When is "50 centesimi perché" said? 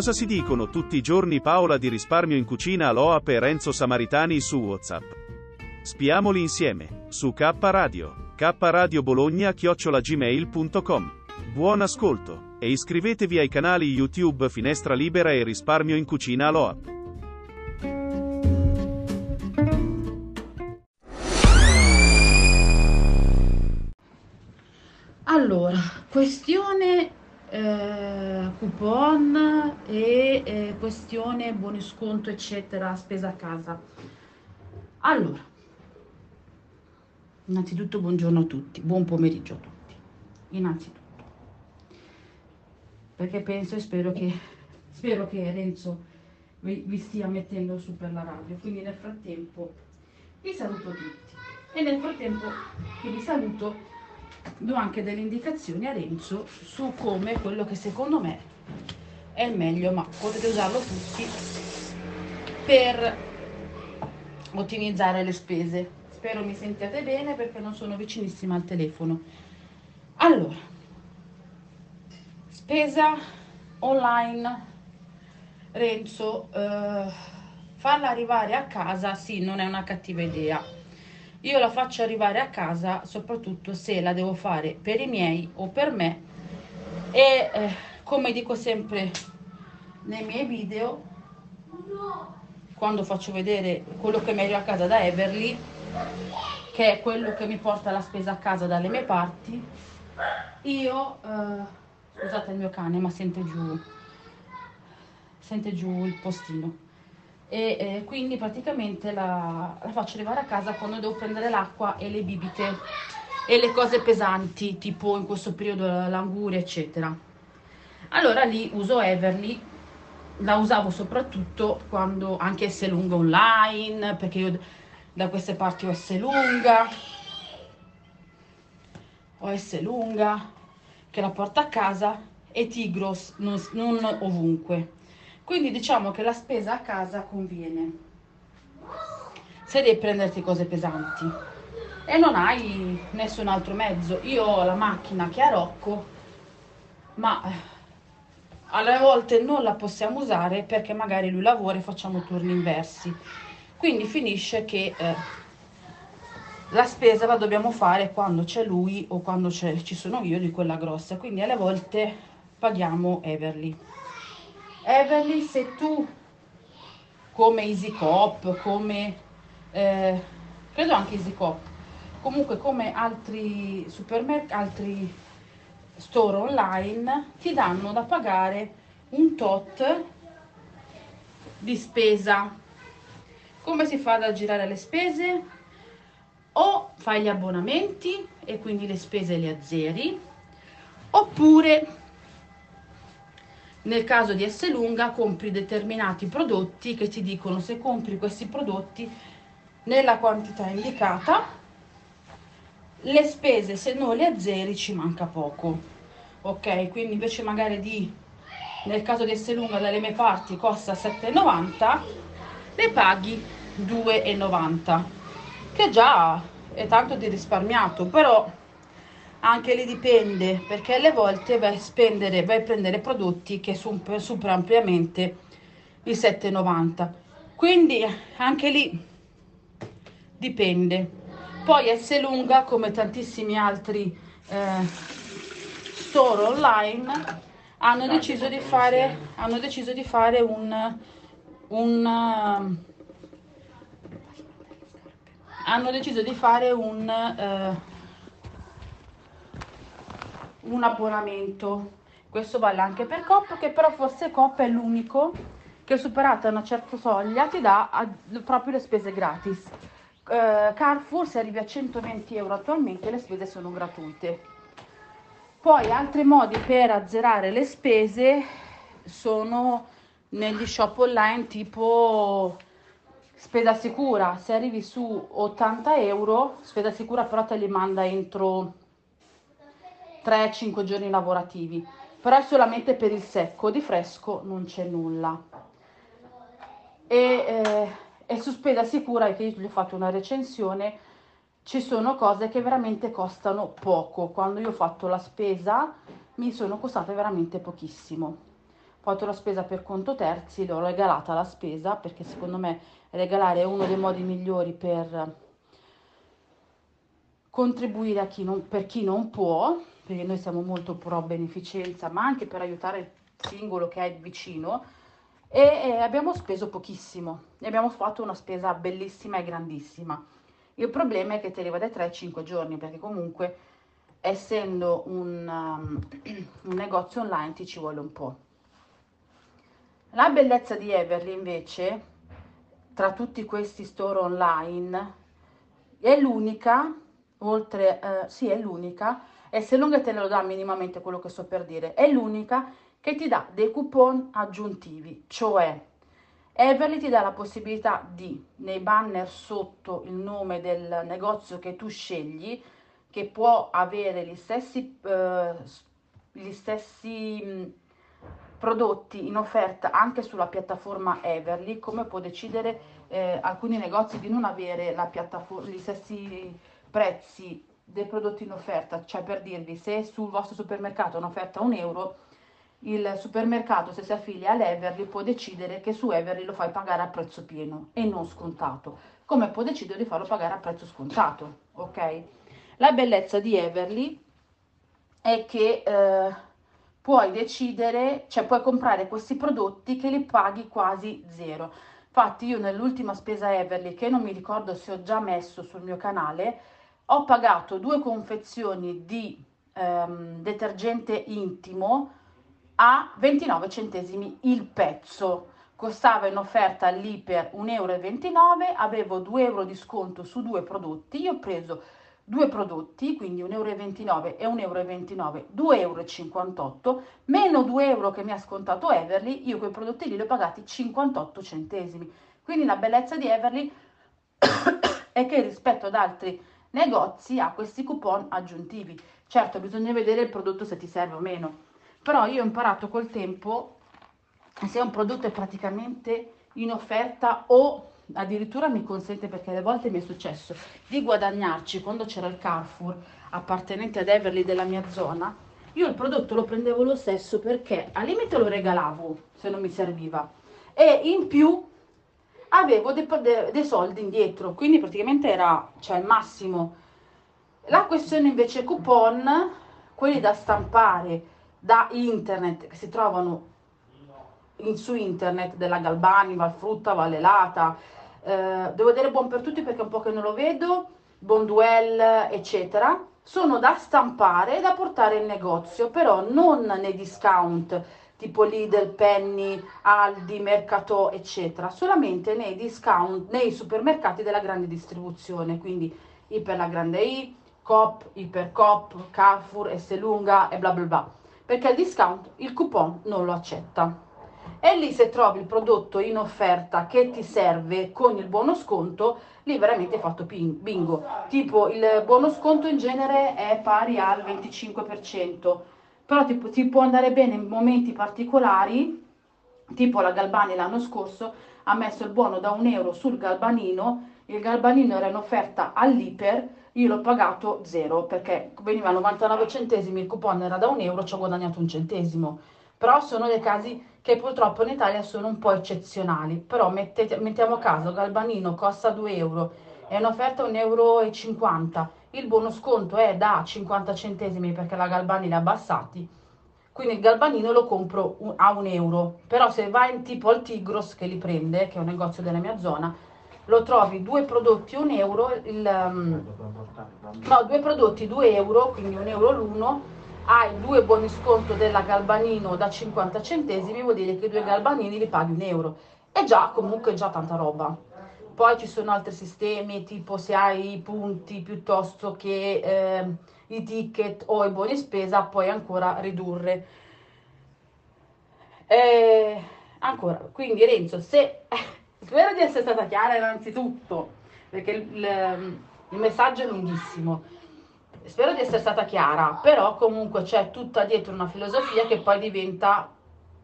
533.44-534.76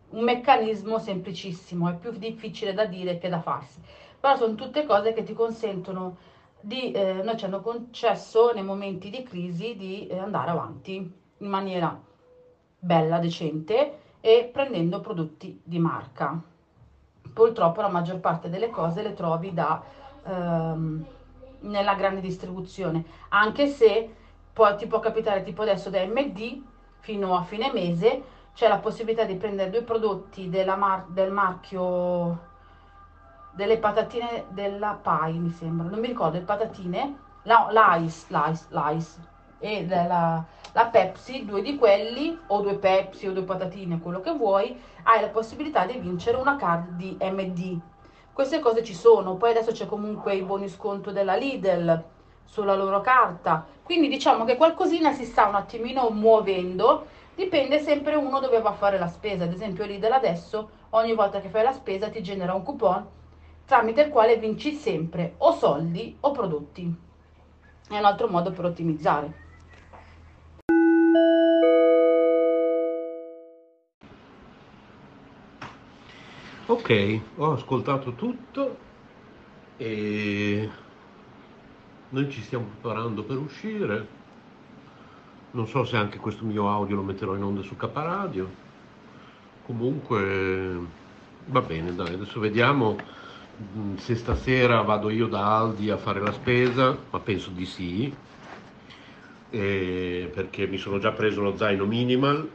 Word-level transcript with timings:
un 0.08 0.22
meccanismo 0.22 0.98
semplicissimo, 0.98 1.90
è 1.90 1.96
più 1.96 2.12
difficile 2.12 2.72
da 2.72 2.86
dire 2.86 3.18
che 3.18 3.28
da 3.28 3.42
farsi. 3.42 3.78
Però 4.26 4.38
sono 4.38 4.56
tutte 4.56 4.84
cose 4.84 5.12
che 5.12 5.22
ti 5.22 5.34
consentono 5.34 6.16
di, 6.58 6.90
eh, 6.90 7.22
noi 7.22 7.36
ci 7.36 7.44
hanno 7.44 7.60
concesso 7.60 8.52
nei 8.52 8.64
momenti 8.64 9.08
di 9.08 9.22
crisi 9.22 9.76
di 9.76 10.08
eh, 10.08 10.18
andare 10.18 10.50
avanti 10.50 10.96
in 10.96 11.48
maniera 11.48 11.96
bella, 12.76 13.20
decente 13.20 13.98
e 14.20 14.50
prendendo 14.52 14.98
prodotti 14.98 15.60
di 15.62 15.78
marca. 15.78 16.42
Purtroppo 17.32 17.80
la 17.80 17.86
maggior 17.86 18.18
parte 18.18 18.48
delle 18.48 18.68
cose 18.68 19.00
le 19.00 19.14
trovi 19.14 19.54
da, 19.54 19.80
ehm, 20.24 21.06
nella 21.60 21.94
grande 21.94 22.20
distribuzione, 22.20 23.04
anche 23.28 23.68
se 23.68 24.10
poi 24.52 24.74
ti 24.74 24.88
può 24.88 24.98
capitare 24.98 25.44
tipo 25.44 25.62
adesso 25.62 25.88
da 25.88 26.04
MD 26.04 26.64
fino 26.98 27.36
a 27.36 27.42
fine 27.42 27.70
mese 27.70 28.22
c'è 28.54 28.66
la 28.66 28.78
possibilità 28.78 29.22
di 29.22 29.36
prendere 29.36 29.70
due 29.70 29.82
prodotti 29.82 30.48
mar 30.76 31.04
del 31.10 31.30
marchio 31.30 32.54
delle 33.56 33.78
patatine 33.78 34.44
della 34.50 34.98
Pai 35.00 35.38
mi 35.38 35.50
sembra, 35.50 35.88
non 35.88 35.98
mi 35.98 36.08
ricordo, 36.08 36.36
le 36.36 36.44
patatine, 36.44 37.16
no, 37.44 37.68
l'Ice, 37.70 38.26
l'Ice, 38.28 38.66
l'Ice. 38.68 39.34
E 39.58 39.86
la, 39.86 40.44
la 40.72 40.84
Pepsi, 40.84 41.46
due 41.46 41.62
di 41.62 41.76
quelli 41.78 42.38
o 42.48 42.60
due 42.60 42.74
Pepsi 42.74 43.26
o 43.26 43.32
due 43.32 43.44
patatine, 43.44 43.98
quello 43.98 44.20
che 44.20 44.32
vuoi, 44.32 44.78
hai 45.04 45.22
la 45.22 45.28
possibilità 45.28 45.86
di 45.86 45.96
vincere 45.96 46.36
una 46.36 46.56
card 46.56 46.90
di 46.90 47.16
MD. 47.18 47.78
Queste 48.34 48.58
cose 48.58 48.84
ci 48.84 48.92
sono, 48.92 49.36
poi 49.36 49.52
adesso 49.52 49.72
c'è 49.72 49.86
comunque 49.86 50.34
i 50.34 50.42
buoni 50.42 50.68
sconto 50.68 51.10
della 51.10 51.34
Lidl 51.34 52.04
sulla 52.44 52.76
loro 52.76 53.00
carta, 53.00 53.64
quindi 53.82 54.08
diciamo 54.08 54.44
che 54.44 54.56
qualcosina 54.56 55.14
si 55.14 55.24
sta 55.24 55.46
un 55.46 55.54
attimino 55.54 56.10
muovendo, 56.10 57.06
dipende 57.34 57.80
sempre 57.80 58.14
uno 58.16 58.38
dove 58.38 58.60
va 58.60 58.70
a 58.70 58.74
fare 58.74 58.98
la 58.98 59.08
spesa, 59.08 59.44
ad 59.44 59.52
esempio 59.52 59.86
Lidl 59.86 60.12
adesso 60.12 60.68
ogni 60.90 61.14
volta 61.14 61.40
che 61.40 61.48
fai 61.48 61.62
la 61.62 61.72
spesa 61.72 62.10
ti 62.10 62.22
genera 62.22 62.52
un 62.52 62.62
coupon 62.62 63.06
tramite 63.66 64.02
il 64.02 64.10
quale 64.10 64.38
vinci 64.38 64.72
sempre 64.72 65.34
o 65.38 65.52
soldi 65.52 66.16
o 66.20 66.30
prodotti. 66.30 66.94
È 67.88 67.98
un 67.98 68.04
altro 68.04 68.28
modo 68.28 68.52
per 68.52 68.64
ottimizzare. 68.64 69.44
Ok, 76.66 77.20
ho 77.36 77.52
ascoltato 77.52 78.12
tutto 78.14 78.76
e 79.76 80.68
noi 82.08 82.30
ci 82.30 82.42
stiamo 82.42 82.66
preparando 82.66 83.24
per 83.24 83.36
uscire. 83.36 84.14
Non 85.52 85.66
so 85.66 85.84
se 85.84 85.96
anche 85.96 86.18
questo 86.18 86.44
mio 86.44 86.68
audio 86.68 86.96
lo 86.96 87.02
metterò 87.02 87.34
in 87.34 87.42
onda 87.42 87.62
su 87.62 87.76
K 87.76 87.88
Radio. 87.92 88.48
Comunque 89.64 90.78
va 91.46 91.60
bene, 91.62 91.94
dai, 91.94 92.14
adesso 92.14 92.40
vediamo 92.40 92.96
se 93.96 94.14
stasera 94.14 94.82
vado 94.82 95.10
io 95.10 95.26
da 95.26 95.56
Aldi 95.56 95.90
a 95.90 95.96
fare 95.96 96.20
la 96.20 96.32
spesa, 96.32 96.96
ma 97.10 97.18
penso 97.20 97.50
di 97.50 97.64
sì, 97.64 98.14
perché 99.50 100.66
mi 100.66 100.76
sono 100.76 100.98
già 100.98 101.12
preso 101.12 101.40
lo 101.40 101.56
zaino 101.56 101.86
minimal, 101.86 102.48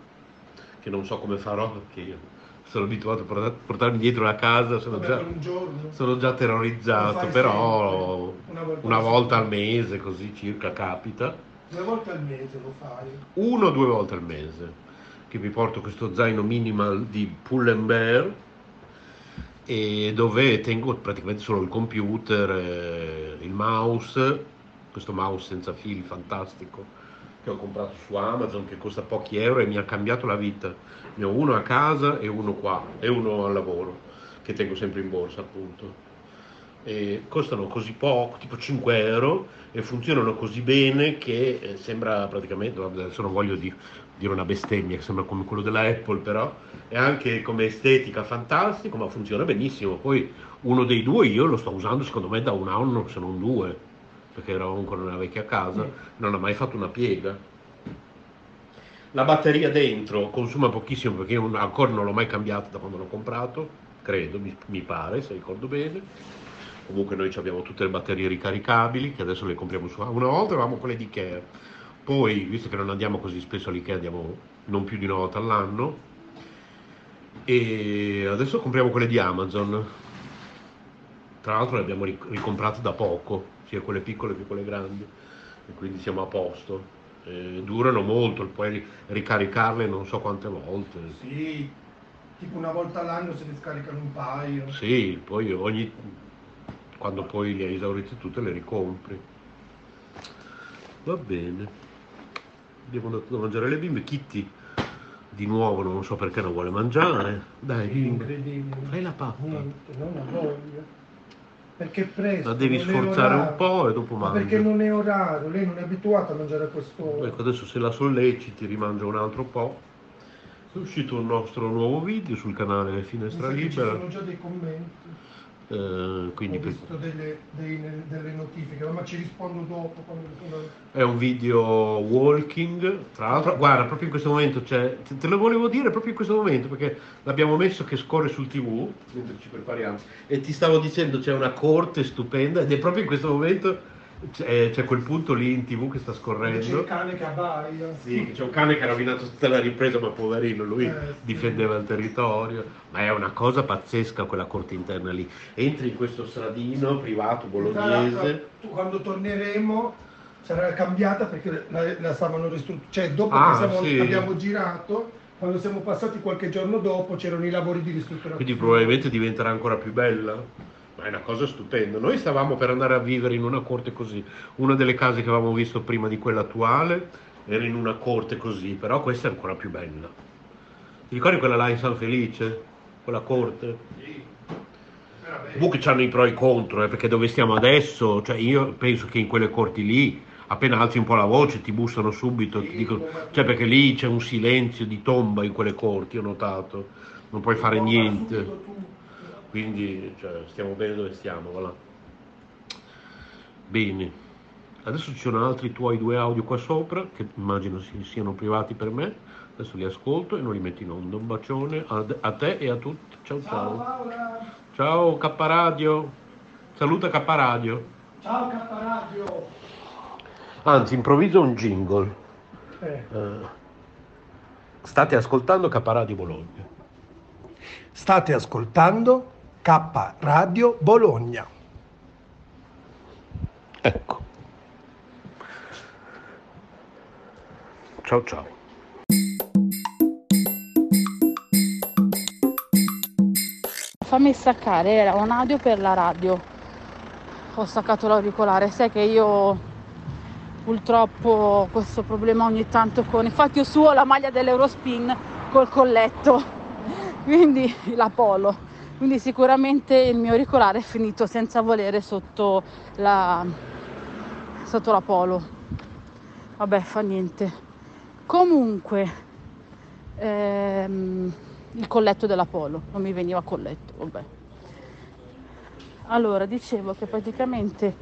che 0.79 0.89
non 0.89 1.05
so 1.05 1.17
come 1.19 1.37
farò 1.37 1.71
perché 1.71 2.17
sono 2.63 2.85
abituato 2.85 3.25
a 3.27 3.51
portarmi 3.51 3.97
dietro 3.97 4.23
la 4.23 4.35
casa, 4.35 4.79
sono, 4.79 4.97
Vabbè, 4.99 5.39
già, 5.39 5.51
sono 5.89 6.17
già, 6.17 6.33
terrorizzato, 6.33 7.27
però 7.27 8.33
una 8.47 8.63
volta, 8.63 8.85
una 8.85 8.99
volta 8.99 9.37
al 9.37 9.47
mese 9.47 9.97
così 9.97 10.33
circa 10.35 10.71
capita. 10.71 11.35
Due 11.69 11.81
volte 11.81 12.11
al 12.11 12.21
mese 12.21 12.59
lo 12.61 12.73
fai? 12.79 13.07
Uno 13.33 13.67
o 13.67 13.71
due 13.71 13.87
volte 13.87 14.13
al 14.13 14.23
mese, 14.23 14.71
che 15.27 15.37
mi 15.37 15.49
porto 15.49 15.81
questo 15.81 16.13
zaino 16.13 16.43
minimal 16.43 17.05
di 17.05 17.29
Pull 17.41 17.75
Bear 17.85 18.31
e 19.65 20.11
dove 20.13 20.59
tengo 20.61 20.95
praticamente 20.95 21.41
solo 21.41 21.61
il 21.61 21.69
computer, 21.69 22.49
eh, 22.51 23.37
il 23.41 23.51
mouse, 23.51 24.45
questo 24.91 25.13
mouse 25.13 25.47
senza 25.47 25.73
fili 25.73 26.01
fantastico 26.01 26.99
che 27.43 27.49
ho 27.49 27.57
comprato 27.57 27.95
su 28.05 28.15
Amazon 28.15 28.65
che 28.65 28.77
costa 28.77 29.01
pochi 29.01 29.37
euro 29.37 29.61
e 29.61 29.65
mi 29.65 29.77
ha 29.77 29.83
cambiato 29.83 30.25
la 30.25 30.35
vita. 30.35 30.73
Ne 31.15 31.25
ho 31.25 31.31
uno 31.31 31.55
a 31.55 31.61
casa 31.61 32.19
e 32.19 32.27
uno 32.27 32.53
qua 32.53 32.95
e 32.99 33.07
uno 33.07 33.45
al 33.45 33.53
lavoro 33.53 33.99
che 34.43 34.53
tengo 34.53 34.75
sempre 34.75 35.01
in 35.01 35.09
borsa 35.09 35.41
appunto. 35.41 36.09
E 36.83 37.25
costano 37.27 37.67
così 37.67 37.93
poco, 37.93 38.37
tipo 38.37 38.57
5 38.57 38.97
euro 38.97 39.47
e 39.71 39.81
funzionano 39.83 40.35
così 40.35 40.61
bene 40.61 41.17
che 41.17 41.59
eh, 41.61 41.77
sembra 41.77 42.27
praticamente, 42.27 42.81
adesso 42.81 43.21
non 43.21 43.31
voglio 43.33 43.55
di, 43.55 43.73
dire 44.21 44.33
una 44.33 44.45
bestemmia 44.45 44.97
che 44.97 45.01
sembra 45.01 45.23
come 45.23 45.43
quello 45.45 45.63
della 45.63 45.81
Apple 45.81 46.19
però 46.19 46.53
è 46.87 46.95
anche 46.95 47.41
come 47.41 47.65
estetica 47.65 48.23
fantastico 48.23 48.97
ma 48.97 49.09
funziona 49.09 49.43
benissimo. 49.43 49.95
Poi 49.95 50.31
uno 50.61 50.83
dei 50.83 51.01
due 51.01 51.27
io 51.27 51.45
lo 51.45 51.57
sto 51.57 51.71
usando 51.71 52.03
secondo 52.03 52.29
me 52.29 52.41
da 52.41 52.51
un 52.51 52.67
anno 52.67 53.07
se 53.07 53.19
non 53.19 53.39
due 53.39 53.75
perché 54.33 54.51
eravamo 54.51 54.77
ancora 54.77 55.01
nella 55.01 55.17
vecchia 55.17 55.43
casa, 55.45 55.89
non 56.17 56.33
ha 56.33 56.37
mai 56.37 56.53
fatto 56.53 56.77
una 56.77 56.87
piega. 56.87 57.37
La 59.13 59.25
batteria 59.25 59.69
dentro 59.69 60.29
consuma 60.29 60.69
pochissimo 60.69 61.15
perché 61.15 61.33
io 61.33 61.53
ancora 61.57 61.91
non 61.91 62.05
l'ho 62.05 62.13
mai 62.13 62.27
cambiata 62.27 62.69
da 62.69 62.77
quando 62.77 62.97
l'ho 62.97 63.07
comprato, 63.07 63.67
credo, 64.01 64.39
mi, 64.39 64.55
mi 64.67 64.81
pare, 64.81 65.21
se 65.21 65.33
ricordo 65.33 65.67
bene. 65.67 66.01
Comunque 66.85 67.15
noi 67.15 67.31
abbiamo 67.35 67.61
tutte 67.61 67.83
le 67.83 67.89
batterie 67.89 68.27
ricaricabili 68.27 69.13
che 69.13 69.21
adesso 69.21 69.45
le 69.45 69.53
compriamo 69.53 69.87
su 69.87 69.99
Una 69.99 70.27
volta 70.27 70.53
avevamo 70.53 70.77
quelle 70.77 70.95
di 70.95 71.03
Ikea, 71.03 71.41
poi 72.03 72.43
visto 72.45 72.69
che 72.69 72.75
non 72.75 72.89
andiamo 72.89 73.19
così 73.19 73.39
spesso 73.39 73.69
all'Ikea 73.69 73.95
andiamo 73.95 74.37
non 74.65 74.83
più 74.83 74.97
di 74.97 75.05
una 75.05 75.15
volta 75.15 75.37
all'anno 75.37 76.09
e 77.45 78.25
adesso 78.27 78.59
compriamo 78.59 78.89
quelle 78.89 79.07
di 79.07 79.17
Amazon. 79.17 79.85
Tra 81.41 81.55
l'altro 81.55 81.75
le 81.77 81.81
abbiamo 81.81 82.05
ricomprate 82.05 82.81
da 82.81 82.93
poco, 82.93 83.43
sia 83.67 83.81
quelle 83.81 84.01
piccole 84.01 84.35
che 84.35 84.45
quelle 84.45 84.63
grandi, 84.63 85.03
e 85.67 85.73
quindi 85.73 85.99
siamo 85.99 86.21
a 86.21 86.25
posto. 86.27 86.99
Eh, 87.23 87.61
durano 87.63 88.01
molto, 88.01 88.45
puoi 88.47 88.83
ricaricarle 89.07 89.87
non 89.87 90.05
so 90.05 90.19
quante 90.21 90.47
volte. 90.47 90.99
Sì, 91.19 91.67
tipo 92.37 92.57
una 92.57 92.71
volta 92.71 92.99
all'anno 92.99 93.35
se 93.35 93.45
ne 93.45 93.55
scaricano 93.57 93.97
un 93.99 94.11
paio. 94.11 94.71
Sì, 94.71 95.19
poi 95.23 95.51
ogni, 95.51 95.91
quando 96.97 97.23
poi 97.25 97.55
le 97.55 97.65
hai 97.65 97.75
esaurite 97.75 98.17
tutte 98.17 98.39
le 98.41 98.51
ricompri. 98.51 99.19
Va 101.05 101.15
bene. 101.17 101.89
Abbiamo 102.87 103.09
dato 103.09 103.25
da 103.33 103.37
mangiare 103.37 103.69
le 103.69 103.77
bimbe. 103.77 104.03
Kitty 104.03 104.49
di 105.33 105.45
nuovo 105.45 105.81
non 105.81 106.03
so 106.03 106.15
perché 106.15 106.41
non 106.41 106.51
vuole 106.51 106.69
mangiare. 106.69 107.41
Dai, 107.59 107.89
sì, 107.89 108.63
fai 108.89 109.01
la 109.01 109.11
pappa. 109.11 109.47
Niente, 109.47 109.93
non 109.97 110.13
la 110.13 110.23
voglio. 110.29 110.99
Perché 111.77 112.03
presto. 112.03 112.49
La 112.49 112.55
devi 112.55 112.79
sforzare 112.79 113.33
un 113.33 113.53
po' 113.55 113.89
e 113.89 113.93
dopo 113.93 114.15
mangi. 114.15 114.39
perché 114.39 114.59
non 114.59 114.81
è 114.81 114.93
orario, 114.93 115.49
lei 115.49 115.65
non 115.65 115.77
è 115.77 115.81
abituata 115.81 116.33
a 116.33 116.35
mangiare 116.35 116.65
a 116.65 116.67
questo. 116.67 117.25
Ecco, 117.25 117.41
adesso 117.41 117.65
se 117.65 117.79
la 117.79 117.91
solleciti 117.91 118.65
rimangia 118.65 119.05
un 119.05 119.17
altro 119.17 119.43
po'. 119.45 119.89
È 120.73 120.77
uscito 120.77 121.17
un 121.17 121.25
nostro 121.25 121.67
nuovo 121.69 122.01
video 122.01 122.35
sul 122.35 122.55
canale 122.55 123.01
Finestra 123.03 123.49
Libera. 123.49 123.91
Ci 123.91 123.97
sono 123.97 124.07
già 124.07 124.19
dei 124.19 124.37
commenti. 124.39 125.09
Eh, 125.71 126.31
quindi 126.33 126.57
Ho 126.57 126.59
visto 126.59 126.95
delle, 126.95 127.37
delle, 127.51 128.03
delle, 128.09 128.31
notifiche, 128.33 128.85
ma 128.87 129.05
ci 129.05 129.15
rispondo 129.15 129.61
dopo. 129.61 130.03
Quando... 130.05 130.69
È 130.91 131.01
un 131.01 131.17
video 131.17 131.61
walking, 131.99 133.05
tra 133.15 133.29
l'altro, 133.29 133.55
guarda, 133.55 133.85
proprio 133.85 134.07
in 134.07 134.09
questo 134.09 134.29
momento 134.29 134.61
c'è, 134.63 134.97
te 135.17 135.27
lo 135.27 135.37
volevo 135.37 135.69
dire 135.69 135.89
proprio 135.89 136.11
in 136.11 136.17
questo 136.17 136.35
momento 136.35 136.67
perché 136.67 136.99
l'abbiamo 137.23 137.55
messo 137.55 137.85
che 137.85 137.95
scorre 137.95 138.27
sul 138.27 138.47
tv 138.47 138.91
mentre 139.13 139.35
ci 139.39 139.47
prepariamo 139.47 139.97
e 140.27 140.41
ti 140.41 140.51
stavo 140.51 140.79
dicendo 140.79 141.19
c'è 141.19 141.33
una 141.33 141.51
corte 141.51 142.03
stupenda 142.03 142.59
ed 142.59 142.71
è 142.71 142.77
proprio 142.77 143.03
in 143.03 143.07
questo 143.07 143.29
momento 143.29 143.99
c'è, 144.29 144.69
c'è, 144.69 144.83
quel 144.83 145.01
punto 145.01 145.33
lì 145.33 145.51
in 145.51 145.65
tv 145.65 145.91
che 145.91 145.97
sta 145.99 146.13
scorrendo. 146.13 146.59
C'è 146.59 146.73
il 146.73 146.83
cane 146.83 147.15
che 147.15 147.25
abbaia. 147.25 147.87
Sì, 148.03 148.31
c'è 148.33 148.43
un 148.43 148.51
cane 148.51 148.77
che 148.77 148.83
ha 148.83 148.87
rovinato 148.87 149.23
tutta 149.23 149.47
la 149.47 149.59
ripresa, 149.59 149.99
ma 149.99 150.09
poverino, 150.09 150.63
lui 150.63 150.85
eh, 150.85 150.91
sì. 150.91 151.13
difendeva 151.23 151.77
il 151.77 151.85
territorio. 151.85 152.63
Ma 152.91 152.99
è 152.99 153.11
una 153.11 153.31
cosa 153.31 153.63
pazzesca 153.63 154.25
quella 154.25 154.45
corte 154.45 154.75
interna 154.75 155.11
lì. 155.11 155.27
Entri 155.55 155.89
in 155.89 155.95
questo 155.95 156.27
stradino 156.27 156.99
privato 156.99 157.47
bolognese. 157.47 158.47
Tu 158.61 158.69
quando 158.69 159.01
torneremo 159.01 159.93
sarà 160.43 160.73
cambiata 160.73 161.25
perché 161.25 161.65
la, 161.69 161.95
la 161.99 162.13
stavano 162.13 162.47
ristrutturando. 162.47 162.91
Cioè, 162.91 163.11
dopo 163.11 163.33
ah, 163.33 163.51
che 163.51 163.57
siamo, 163.57 163.83
sì. 163.83 163.99
abbiamo 163.99 164.35
girato, 164.35 165.11
quando 165.39 165.57
siamo 165.57 165.79
passati 165.79 166.19
qualche 166.19 166.49
giorno 166.49 166.77
dopo, 166.77 167.15
c'erano 167.15 167.45
i 167.45 167.49
lavori 167.49 167.81
di 167.81 167.91
ristrutturazione. 167.91 168.35
Quindi 168.35 168.55
probabilmente 168.55 169.09
diventerà 169.09 169.49
ancora 169.49 169.75
più 169.75 169.91
bella 169.91 170.69
è 171.03 171.07
una 171.09 171.19
cosa 171.19 171.47
stupenda. 171.47 171.99
Noi 171.99 172.17
stavamo 172.17 172.55
per 172.55 172.69
andare 172.69 172.93
a 172.93 172.99
vivere 172.99 173.35
in 173.35 173.43
una 173.43 173.61
corte 173.61 173.93
così, 173.93 174.23
una 174.55 174.75
delle 174.75 174.93
case 174.93 175.21
che 175.21 175.29
avevamo 175.29 175.53
visto 175.53 175.81
prima 175.81 176.07
di 176.07 176.17
quella 176.17 176.41
attuale 176.41 177.09
era 177.45 177.65
in 177.65 177.75
una 177.75 177.93
corte 177.95 178.37
così, 178.37 178.77
però 178.79 179.01
questa 179.01 179.27
è 179.27 179.31
ancora 179.31 179.55
più 179.55 179.69
bella. 179.69 180.07
Ti 181.09 181.15
ricordi 181.15 181.39
quella 181.39 181.55
là 181.55 181.69
in 181.69 181.77
San 181.77 181.95
Felice? 181.95 182.61
Quella 183.03 183.19
corte? 183.19 183.77
Sì. 183.99 184.23
Comunque 185.53 185.79
c'hanno 185.79 186.01
i 186.01 186.07
pro 186.07 186.25
e 186.25 186.29
i 186.29 186.33
contro, 186.33 186.83
eh, 186.83 186.87
perché 186.87 187.07
dove 187.07 187.27
stiamo 187.27 187.55
adesso, 187.55 188.21
cioè 188.21 188.37
io 188.37 188.73
penso 188.73 189.07
che 189.07 189.19
in 189.19 189.27
quelle 189.27 189.49
corti 189.49 189.85
lì, 189.85 190.21
appena 190.47 190.79
alzi 190.79 190.97
un 190.97 191.03
po' 191.03 191.15
la 191.15 191.25
voce 191.25 191.61
ti 191.61 191.71
bussano 191.71 192.11
subito, 192.11 192.61
ti 192.61 192.75
dicono, 192.75 193.05
cioè 193.31 193.43
perché 193.43 193.65
lì 193.65 193.93
c'è 193.95 194.07
un 194.07 194.21
silenzio 194.21 194.85
di 194.85 195.01
tomba 195.01 195.43
in 195.43 195.51
quelle 195.51 195.73
corti, 195.73 196.17
ho 196.17 196.21
notato, 196.21 196.87
non 197.31 197.41
puoi 197.41 197.55
fare 197.55 197.79
niente. 197.79 198.45
Quindi 199.51 200.15
cioè, 200.17 200.43
stiamo 200.47 200.73
bene 200.75 200.95
dove 200.95 201.13
stiamo, 201.13 201.51
voilà. 201.51 201.73
Bene, 203.67 204.11
adesso 204.83 205.11
ci 205.11 205.19
sono 205.19 205.45
altri 205.45 205.73
tuoi 205.73 205.97
due 205.97 206.15
audio 206.15 206.43
qua 206.43 206.55
sopra, 206.55 207.05
che 207.13 207.27
immagino 207.35 207.81
siano 208.03 208.31
privati 208.31 208.75
per 208.75 208.89
me, 208.89 209.13
adesso 209.53 209.75
li 209.75 209.83
ascolto 209.83 210.37
e 210.37 210.41
non 210.41 210.53
li 210.53 210.59
metto 210.59 210.83
in 210.83 210.91
onda. 210.91 211.17
Un 211.17 211.27
bacione 211.27 211.83
a, 211.85 212.05
a 212.21 212.31
te 212.31 212.57
e 212.59 212.69
a 212.69 212.77
tutti, 212.77 213.17
ciao 213.23 213.41
ciao. 213.43 213.77
Ciao, 213.77 214.07
ciao 214.73 215.17
K 215.17 215.33
Radio, 215.37 216.11
saluta 216.75 217.09
K 217.09 217.23
Radio. 217.25 217.85
Ciao 218.21 218.47
K 218.47 218.53
Radio. 218.69 219.47
Anzi, 220.63 220.95
improvviso 220.95 221.41
un 221.41 221.55
jingle. 221.55 222.15
Eh. 222.79 223.03
Uh, 223.09 223.47
state 224.81 225.17
ascoltando 225.17 225.67
K 225.67 225.81
Radio 225.83 226.15
Bologna. 226.15 226.69
State 227.91 228.33
ascoltando 228.33 229.39
K 229.63 229.79
Radio 230.21 230.75
Bologna. 230.81 231.45
Ecco. 233.79 234.19
Ciao 238.01 238.23
ciao. 238.23 238.45
Fammi 244.03 244.33
staccare, 244.33 244.93
era 244.93 245.13
un 245.13 245.29
audio 245.29 245.57
per 245.57 245.79
la 245.79 245.93
radio. 245.93 246.41
Ho 247.53 247.65
staccato 247.65 248.07
l'auricolare, 248.07 248.71
sai 248.71 248.89
che 248.89 249.01
io 249.01 249.59
purtroppo 250.63 251.29
ho 251.29 251.67
questo 251.67 252.01
problema 252.01 252.45
ogni 252.45 252.67
tanto 252.67 253.03
con... 253.03 253.25
Infatti 253.25 253.59
io 253.59 253.63
suo 253.63 253.93
la 253.93 254.05
maglia 254.05 254.31
dell'Eurospin 254.31 255.15
col 255.51 255.69
colletto, 255.69 256.43
quindi 257.25 257.71
la 257.93 258.09
polo 258.09 258.69
quindi 259.01 259.17
sicuramente 259.17 259.95
il 259.95 260.15
mio 260.15 260.29
auricolare 260.29 260.77
è 260.77 260.81
finito 260.83 261.25
senza 261.25 261.61
volere 261.61 262.01
sotto 262.01 262.61
la, 262.97 263.43
sotto 264.63 264.91
la 264.91 265.01
polo. 265.01 265.41
Vabbè 266.57 266.79
fa 266.81 267.01
niente. 267.01 267.51
Comunque 268.27 269.11
ehm, 270.17 271.33
il 271.71 271.87
colletto 271.87 272.27
della 272.27 272.45
polo 272.45 272.83
non 272.91 273.01
mi 273.01 273.11
veniva 273.11 273.41
colletto 273.41 273.93
vabbè. 273.97 274.23
Allora 276.09 276.45
dicevo 276.45 276.93
che 276.93 277.07
praticamente 277.07 277.95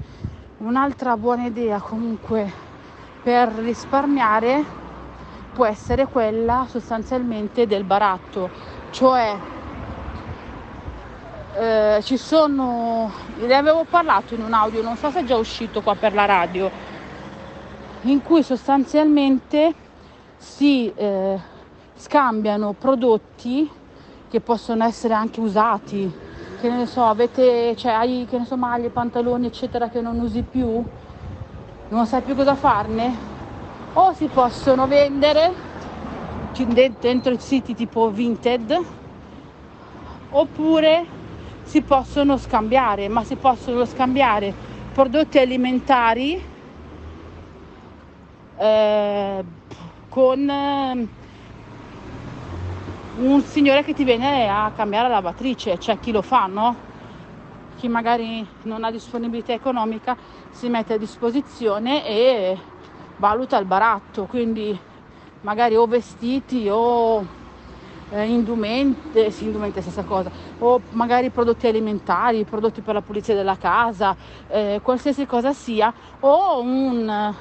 un'altra 0.58 1.16
buona 1.16 1.46
idea 1.46 1.80
comunque 1.80 2.52
per 3.24 3.48
risparmiare 3.54 4.66
può 5.54 5.64
essere 5.64 6.08
quella 6.08 6.66
sostanzialmente 6.68 7.66
del 7.68 7.86
baratto 7.86 8.50
cioè 8.92 9.59
eh, 11.60 12.00
ci 12.04 12.16
sono, 12.16 13.12
ne 13.36 13.54
avevo 13.54 13.84
parlato 13.84 14.34
in 14.34 14.42
un 14.42 14.54
audio, 14.54 14.82
non 14.82 14.96
so 14.96 15.12
se 15.12 15.20
è 15.20 15.24
già 15.26 15.36
uscito 15.36 15.82
qua 15.82 15.94
per 15.96 16.14
la 16.14 16.24
radio, 16.24 16.72
in 18.04 18.24
cui 18.24 18.44
sostanzialmente 18.44 19.74
si 20.38 20.90
eh, 20.96 21.38
scambiano 21.96 22.74
prodotti 22.80 23.70
che 24.30 24.40
possono 24.40 24.86
essere 24.86 25.14
anche 25.14 25.42
usati, 25.42 26.10
che 26.62 26.70
ne 26.70 26.86
so, 26.86 27.04
avete, 27.04 27.76
cioè 27.76 27.92
hai, 27.92 28.26
che 28.30 28.38
ne 28.38 28.46
so, 28.46 28.56
maglie, 28.56 28.88
pantaloni, 28.88 29.48
eccetera, 29.48 29.90
che 29.90 30.00
non 30.00 30.18
usi 30.18 30.44
più, 30.44 30.82
non 31.90 32.06
sai 32.06 32.22
più 32.22 32.36
cosa 32.36 32.56
farne, 32.56 33.14
o 33.94 34.14
si 34.14 34.28
possono 34.28 34.88
vendere 34.88 35.68
dentro 37.00 37.34
i 37.34 37.40
siti 37.40 37.76
tipo 37.76 38.10
Vinted, 38.12 38.80
oppure 40.30 41.18
si 41.70 41.82
possono 41.84 42.36
scambiare, 42.38 43.08
ma 43.10 43.24
si 43.24 43.36
possono 43.36 43.86
scambiare 43.86 44.52
prodotti 44.92 45.38
alimentari 45.38 46.44
eh, 48.58 49.44
con 50.10 50.50
eh, 50.50 51.08
un 53.18 53.42
signore 53.44 53.84
che 53.84 53.94
ti 53.94 54.04
viene 54.04 54.50
a 54.50 54.72
cambiare 54.76 55.10
la 55.10 55.14
lavatrice, 55.14 55.78
c'è 55.78 56.00
chi 56.00 56.12
lo 56.12 56.24
fa, 56.24 56.48
no? 56.48 56.76
Chi 57.78 57.88
magari 57.88 58.44
non 58.64 58.84
ha 58.84 58.90
disponibilità 58.90 59.54
economica 59.54 60.18
si 60.50 60.70
mette 60.70 60.94
a 60.94 60.98
disposizione 60.98 62.04
e 62.04 62.58
valuta 63.18 63.60
il 63.60 63.66
baratto, 63.66 64.24
quindi 64.24 64.76
magari 65.42 65.76
o 65.76 65.86
vestiti 65.86 66.68
o 66.68 67.38
eh, 68.10 68.28
indumenti, 68.28 69.32
sì, 69.32 69.46
indumenti 69.46 69.82
stessa 69.82 70.04
cosa, 70.04 70.32
o 70.60 70.82
magari 70.92 71.30
prodotti 71.30 71.68
alimentari, 71.68 72.44
prodotti 72.44 72.82
per 72.82 72.96
la 72.96 73.02
pulizia 73.02 73.36
della 73.36 73.58
casa, 73.58 74.16
eh, 74.48 74.80
qualsiasi 74.82 75.26
cosa 75.26 75.54
sia, 75.54 75.94
o 76.20 76.62
un 76.62 77.34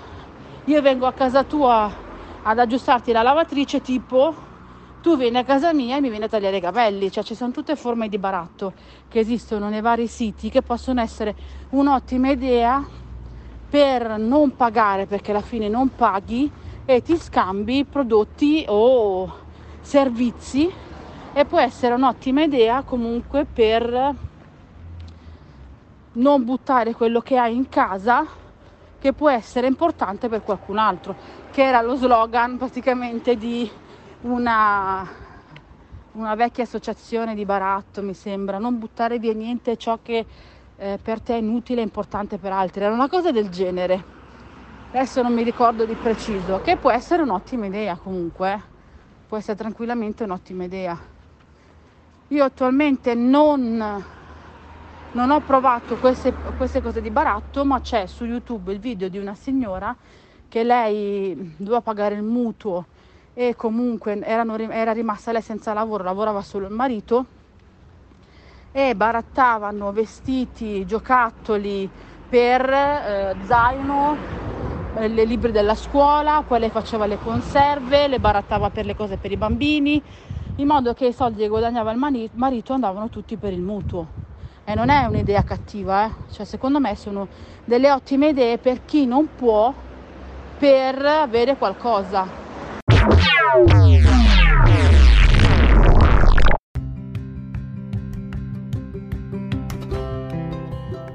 io 0.65 0.83
vengo 0.83 1.07
a 1.07 1.13
casa 1.13 1.45
tua 1.45 1.91
ad 2.43 2.59
aggiustarti 2.59 3.11
la 3.13 3.23
lavatrice 3.23 3.81
tipo 3.81 4.35
tu 5.01 5.17
vieni 5.17 5.39
a 5.39 5.45
casa 5.45 5.73
mia 5.73 5.97
e 5.97 6.01
mi 6.01 6.11
vieni 6.11 6.25
a 6.25 6.29
tagliare 6.29 6.59
i 6.59 6.61
capelli, 6.61 7.11
cioè 7.11 7.25
ci 7.25 7.35
sono 7.35 7.53
tutte 7.53 7.75
forme 7.77 8.09
di 8.09 8.19
baratto 8.19 8.75
che 9.09 9.21
esistono 9.21 9.69
nei 9.69 9.81
vari 9.81 10.07
siti 10.09 10.51
che 10.51 10.61
possono 10.61 11.01
essere 11.01 11.35
un'ottima 11.71 12.31
idea 12.31 12.85
per 13.71 14.19
non 14.19 14.57
pagare 14.57 15.07
perché 15.07 15.31
alla 15.31 15.41
fine 15.41 15.69
non 15.69 15.89
paghi 15.95 16.51
e 16.85 17.01
ti 17.01 17.17
scambi 17.17 17.85
prodotti 17.85 18.65
o 18.69 19.47
servizi 19.89 20.71
e 21.33 21.45
può 21.47 21.59
essere 21.59 21.95
un'ottima 21.95 22.43
idea 22.43 22.83
comunque 22.83 23.47
per 23.47 24.15
non 26.13 26.45
buttare 26.45 26.93
quello 26.93 27.23
che 27.23 27.39
hai 27.39 27.57
in 27.57 27.71
casa 27.71 28.27
che 28.99 29.15
può 29.15 29.31
essere 29.31 29.67
importante 29.67 30.29
per 30.29 30.43
qualcun 30.43 30.77
altro, 30.77 31.17
che 31.53 31.63
era 31.63 31.81
lo 31.81 31.95
slogan 31.95 32.59
praticamente 32.59 33.37
di 33.37 33.71
una, 34.23 35.09
una 36.13 36.35
vecchia 36.35 36.65
associazione 36.65 37.35
di 37.35 37.47
baratto, 37.47 38.03
mi 38.03 38.13
sembra, 38.13 38.59
non 38.59 38.79
buttare 38.79 39.19
via 39.19 39.33
niente 39.33 39.79
ciò 39.79 40.01
che 40.03 40.27
eh, 40.77 40.99
per 41.03 41.23
te 41.23 41.33
è 41.37 41.39
inutile 41.39 41.81
e 41.81 41.85
importante 41.85 42.37
per 42.37 42.53
altri, 42.53 42.83
era 42.85 42.93
una 42.93 43.09
cosa 43.09 43.31
del 43.31 43.49
genere. 43.49 44.17
Adesso 44.91 45.23
non 45.23 45.33
mi 45.33 45.45
ricordo 45.45 45.87
di 45.87 45.95
preciso, 45.95 46.61
che 46.61 46.77
può 46.77 46.91
essere 46.91 47.23
un'ottima 47.23 47.65
idea 47.65 47.97
comunque. 47.97 48.68
Può 49.29 49.37
essere 49.37 49.59
tranquillamente 49.59 50.25
un'ottima 50.25 50.65
idea. 50.65 50.99
Io 52.29 52.45
attualmente 52.45 53.15
non, 53.15 53.77
non 55.13 55.31
ho 55.31 55.41
provato 55.41 55.97
queste, 55.97 56.33
queste 56.57 56.81
cose 56.81 57.03
di 57.03 57.11
baratto, 57.11 57.63
ma 57.67 57.79
c'è 57.83 58.07
su 58.07 58.25
YouTube 58.25 58.73
il 58.73 58.79
video 58.79 59.11
di 59.11 59.19
una 59.19 59.35
signora 59.35 59.95
che 60.49 60.65
lei 60.65 61.57
doveva 61.59 61.83
pagare 61.83 62.15
il 62.15 62.23
mutuo 62.23 62.87
e 63.35 63.55
comunque 63.55 64.19
erano, 64.23 64.57
era 64.57 64.93
rimasta 64.93 65.31
lei 65.31 65.43
senza 65.43 65.75
lavoro, 65.75 66.05
lavorava 66.05 66.41
solo 66.41 66.67
il 66.67 66.73
marito 66.73 67.27
e 68.73 68.97
barattavano 68.97 69.93
vestiti, 69.93 70.87
giocattoli 70.87 71.87
per 72.31 72.67
eh, 72.67 73.37
zaino 73.45 74.17
le 75.07 75.25
libri 75.25 75.53
della 75.53 75.77
scuola, 75.77 76.45
lei 76.49 76.71
faceva 76.71 77.07
le 77.07 77.19
conserve, 77.19 78.09
le 78.09 78.19
barattava 78.19 78.71
per 78.71 78.85
le 78.85 78.97
cose 78.97 79.17
per 79.17 79.31
i 79.31 79.37
bambini, 79.37 80.03
in 80.57 80.67
modo 80.67 80.93
che 80.95 81.07
i 81.07 81.13
soldi 81.13 81.43
che 81.43 81.49
guadagnava 81.49 81.93
il 81.93 82.31
marito 82.33 82.73
andavano 82.73 83.09
tutti 83.09 83.37
per 83.37 83.53
il 83.53 83.61
mutuo. 83.61 84.17
E 84.65 84.75
non 84.75 84.91
è 84.91 85.05
un'idea 85.05 85.45
cattiva, 85.45 86.07
eh? 86.07 86.11
cioè, 86.33 86.45
secondo 86.45 86.81
me 86.81 86.95
sono 86.97 87.29
delle 87.65 87.91
ottime 87.91 88.29
idee 88.29 88.59
per 88.59 88.85
chi 88.85 89.07
non 89.07 89.29
può 89.35 89.73
per 90.59 91.05
avere 91.05 91.57
qualcosa. 91.57 92.27